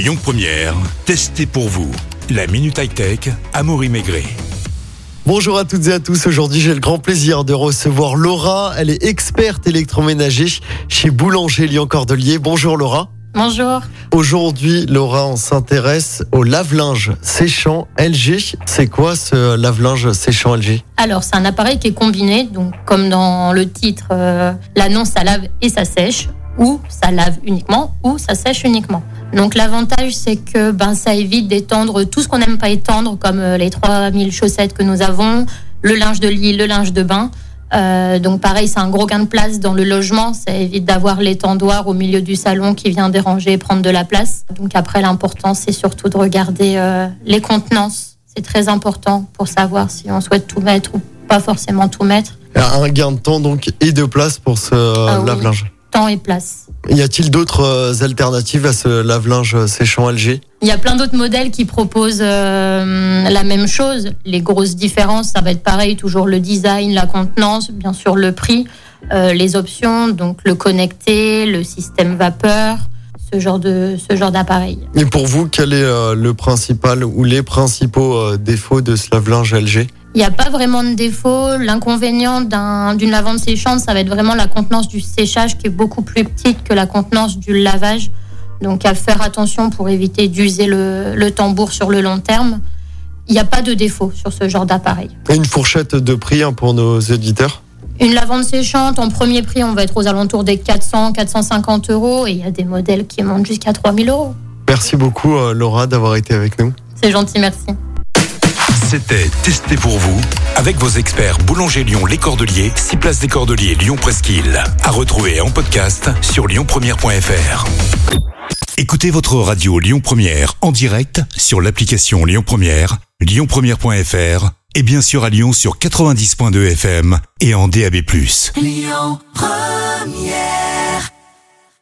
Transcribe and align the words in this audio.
Lyon 0.00 0.16
Première, 0.16 0.72
testez 1.04 1.44
pour 1.44 1.68
vous. 1.68 1.90
La 2.30 2.46
Minute 2.46 2.78
High 2.78 2.94
Tech, 2.94 3.18
Amaury 3.52 3.90
Maigret. 3.90 4.24
Bonjour 5.26 5.58
à 5.58 5.66
toutes 5.66 5.88
et 5.88 5.92
à 5.92 6.00
tous. 6.00 6.26
Aujourd'hui, 6.26 6.58
j'ai 6.58 6.72
le 6.72 6.80
grand 6.80 6.98
plaisir 6.98 7.44
de 7.44 7.52
recevoir 7.52 8.16
Laura. 8.16 8.72
Elle 8.78 8.88
est 8.88 9.04
experte 9.04 9.66
électroménager 9.66 10.46
chez 10.88 11.10
Boulanger 11.10 11.66
Lyon 11.66 11.86
Cordelier. 11.86 12.38
Bonjour 12.38 12.78
Laura. 12.78 13.10
Bonjour. 13.34 13.82
Aujourd'hui, 14.14 14.86
Laura, 14.86 15.26
on 15.26 15.36
s'intéresse 15.36 16.24
au 16.32 16.44
lave-linge 16.44 17.12
séchant 17.20 17.86
LG. 17.98 18.56
C'est 18.64 18.86
quoi 18.86 19.16
ce 19.16 19.54
lave-linge 19.54 20.12
séchant 20.12 20.56
LG 20.56 20.82
Alors, 20.96 21.24
c'est 21.24 21.36
un 21.36 21.44
appareil 21.44 21.78
qui 21.78 21.88
est 21.88 21.92
combiné, 21.92 22.44
donc 22.44 22.72
comme 22.86 23.10
dans 23.10 23.52
le 23.52 23.70
titre, 23.70 24.06
euh, 24.12 24.54
l'annonce, 24.76 25.10
ça 25.10 25.24
lave 25.24 25.42
et 25.60 25.68
ça 25.68 25.84
sèche, 25.84 26.30
ou 26.56 26.80
ça 26.88 27.10
lave 27.10 27.36
uniquement, 27.44 27.94
ou 28.02 28.16
ça 28.16 28.34
sèche 28.34 28.64
uniquement. 28.64 29.02
Donc 29.34 29.54
l'avantage, 29.54 30.12
c'est 30.14 30.36
que 30.36 30.72
ben, 30.72 30.94
ça 30.94 31.14
évite 31.14 31.46
d'étendre 31.48 32.04
tout 32.04 32.20
ce 32.22 32.28
qu'on 32.28 32.38
n'aime 32.38 32.58
pas 32.58 32.68
étendre, 32.70 33.16
comme 33.18 33.38
euh, 33.38 33.56
les 33.56 33.70
3000 33.70 34.32
chaussettes 34.32 34.72
que 34.74 34.82
nous 34.82 35.02
avons, 35.02 35.46
le 35.82 35.94
linge 35.94 36.20
de 36.20 36.28
lit, 36.28 36.56
le 36.56 36.66
linge 36.66 36.92
de 36.92 37.02
bain. 37.02 37.30
Euh, 37.72 38.18
donc 38.18 38.40
pareil, 38.40 38.66
c'est 38.66 38.80
un 38.80 38.88
gros 38.90 39.06
gain 39.06 39.20
de 39.20 39.26
place 39.26 39.60
dans 39.60 39.72
le 39.72 39.84
logement. 39.84 40.34
Ça 40.34 40.52
évite 40.54 40.84
d'avoir 40.84 41.20
l'étendoir 41.20 41.86
au 41.86 41.94
milieu 41.94 42.20
du 42.20 42.34
salon 42.34 42.74
qui 42.74 42.90
vient 42.90 43.08
déranger 43.08 43.52
et 43.52 43.58
prendre 43.58 43.82
de 43.82 43.90
la 43.90 44.04
place. 44.04 44.44
Donc 44.56 44.72
après, 44.74 45.00
l'important, 45.00 45.54
c'est 45.54 45.72
surtout 45.72 46.08
de 46.08 46.16
regarder 46.16 46.74
euh, 46.76 47.06
les 47.24 47.40
contenances. 47.40 48.16
C'est 48.34 48.42
très 48.44 48.68
important 48.68 49.28
pour 49.34 49.46
savoir 49.46 49.90
si 49.90 50.10
on 50.10 50.20
souhaite 50.20 50.48
tout 50.48 50.60
mettre 50.60 50.94
ou 50.96 51.00
pas 51.28 51.38
forcément 51.38 51.88
tout 51.88 52.02
mettre. 52.02 52.32
Un 52.56 52.88
gain 52.88 53.12
de 53.12 53.18
temps 53.18 53.38
donc 53.38 53.70
et 53.80 53.92
de 53.92 54.04
place 54.04 54.38
pour 54.38 54.58
ce 54.58 54.74
Ah 55.08 55.20
oui. 55.20 55.26
lave-linge. 55.26 55.70
Temps 55.92 56.08
et 56.08 56.16
place. 56.16 56.66
Y 56.88 57.02
a-t-il 57.02 57.30
d'autres 57.30 57.60
euh, 57.60 58.04
alternatives 58.04 58.66
à 58.66 58.72
ce 58.72 59.02
lave-linge 59.02 59.66
séchant 59.66 60.10
LG 60.10 60.40
Il 60.62 60.68
y 60.68 60.70
a 60.70 60.78
plein 60.78 60.96
d'autres 60.96 61.16
modèles 61.16 61.50
qui 61.50 61.64
proposent 61.64 62.22
euh, 62.22 63.28
la 63.28 63.44
même 63.44 63.66
chose. 63.66 64.10
Les 64.24 64.40
grosses 64.40 64.76
différences, 64.76 65.32
ça 65.32 65.40
va 65.40 65.50
être 65.50 65.62
pareil, 65.62 65.96
toujours 65.96 66.26
le 66.26 66.40
design, 66.40 66.94
la 66.94 67.06
contenance, 67.06 67.70
bien 67.70 67.92
sûr 67.92 68.16
le 68.16 68.32
prix, 68.32 68.66
euh, 69.12 69.32
les 69.32 69.56
options, 69.56 70.08
donc 70.08 70.38
le 70.44 70.54
connecté, 70.54 71.46
le 71.46 71.64
système 71.64 72.16
vapeur, 72.16 72.78
ce 73.32 73.40
genre 73.40 73.58
de 73.58 73.96
ce 73.98 74.16
genre 74.16 74.30
d'appareil. 74.30 74.78
Et 74.94 75.04
pour 75.04 75.26
vous, 75.26 75.48
quel 75.48 75.72
est 75.72 75.82
euh, 75.82 76.14
le 76.14 76.34
principal 76.34 77.04
ou 77.04 77.24
les 77.24 77.42
principaux 77.42 78.16
euh, 78.16 78.36
défauts 78.36 78.80
de 78.80 78.96
ce 78.96 79.08
lave-linge 79.12 79.54
LG 79.54 79.86
Il 80.14 80.18
n'y 80.18 80.24
a 80.24 80.30
pas 80.30 80.50
vraiment 80.50 80.82
de 80.82 80.94
défaut. 80.94 81.56
L'inconvénient 81.58 82.40
d'un- 82.40 82.94
d'une 82.94 83.10
lavande 83.10 83.38
séchante, 83.38 83.78
ça 83.80 83.94
va 83.94 84.00
être 84.00 84.08
vraiment 84.08 84.34
la 84.34 84.46
contenance 84.48 84.88
du 84.88 85.00
séchage 85.00 85.56
qui 85.56 85.68
est 85.68 85.70
beaucoup 85.70 86.02
plus 86.02 86.24
petite 86.24 86.64
que 86.64 86.74
la 86.74 86.86
contenance 86.86 87.38
du 87.38 87.56
lavage. 87.62 88.10
Donc 88.60 88.84
à 88.84 88.94
faire 88.94 89.22
attention 89.22 89.70
pour 89.70 89.88
éviter 89.88 90.28
d'user 90.28 90.66
le, 90.66 91.14
le 91.14 91.30
tambour 91.30 91.72
sur 91.72 91.90
le 91.90 92.00
long 92.00 92.18
terme. 92.18 92.60
Il 93.28 93.32
n'y 93.34 93.38
a 93.38 93.44
pas 93.44 93.62
de 93.62 93.72
défaut 93.72 94.10
sur 94.14 94.32
ce 94.32 94.48
genre 94.48 94.66
d'appareil. 94.66 95.10
Une 95.32 95.44
fourchette 95.44 95.94
de 95.94 96.14
prix 96.16 96.42
hein, 96.42 96.52
pour 96.52 96.74
nos 96.74 96.98
éditeurs 96.98 97.62
Une 98.00 98.12
lavande 98.12 98.42
séchante, 98.42 98.98
en 98.98 99.08
premier 99.08 99.42
prix, 99.42 99.62
on 99.62 99.74
va 99.74 99.84
être 99.84 99.96
aux 99.96 100.08
alentours 100.08 100.42
des 100.42 100.58
400, 100.58 101.12
450 101.12 101.88
euros 101.90 102.26
et 102.26 102.32
il 102.32 102.38
y 102.38 102.42
a 102.42 102.50
des 102.50 102.64
modèles 102.64 103.06
qui 103.06 103.22
montent 103.22 103.46
jusqu'à 103.46 103.72
3000 103.72 104.08
euros. 104.10 104.34
Merci 104.68 104.96
beaucoup 104.96 105.36
euh, 105.36 105.54
Laura 105.54 105.86
d'avoir 105.86 106.16
été 106.16 106.34
avec 106.34 106.58
nous. 106.58 106.72
C'est 107.00 107.12
gentil, 107.12 107.38
merci. 107.38 107.66
C'était 108.90 109.30
Testez 109.44 109.76
pour 109.76 109.96
vous 110.00 110.20
avec 110.56 110.76
vos 110.78 110.88
experts 110.88 111.38
Boulanger 111.38 111.84
Lyon 111.84 112.06
Les 112.06 112.18
Cordeliers, 112.18 112.72
6 112.74 112.96
places 112.96 113.20
des 113.20 113.28
Cordeliers 113.28 113.76
Lyon 113.76 113.94
Presqu'île. 113.94 114.64
À 114.82 114.90
retrouver 114.90 115.40
en 115.40 115.48
podcast 115.48 116.10
sur 116.22 116.48
lyonpremière.fr. 116.48 117.66
Écoutez 118.78 119.12
votre 119.12 119.36
radio 119.36 119.78
Lyon 119.78 120.00
Première 120.00 120.54
en 120.60 120.72
direct 120.72 121.22
sur 121.36 121.60
l'application 121.60 122.24
Lyon 122.24 122.42
Première, 122.44 122.96
lyonpremière.fr 123.20 124.50
et 124.74 124.82
bien 124.82 125.02
sûr 125.02 125.22
à 125.22 125.30
Lyon 125.30 125.52
sur 125.52 125.78
90.2 125.78 126.72
FM 126.72 127.20
et 127.40 127.54
en 127.54 127.68
DAB+. 127.68 127.94
Lyon 128.56 129.20
Première 129.34 130.69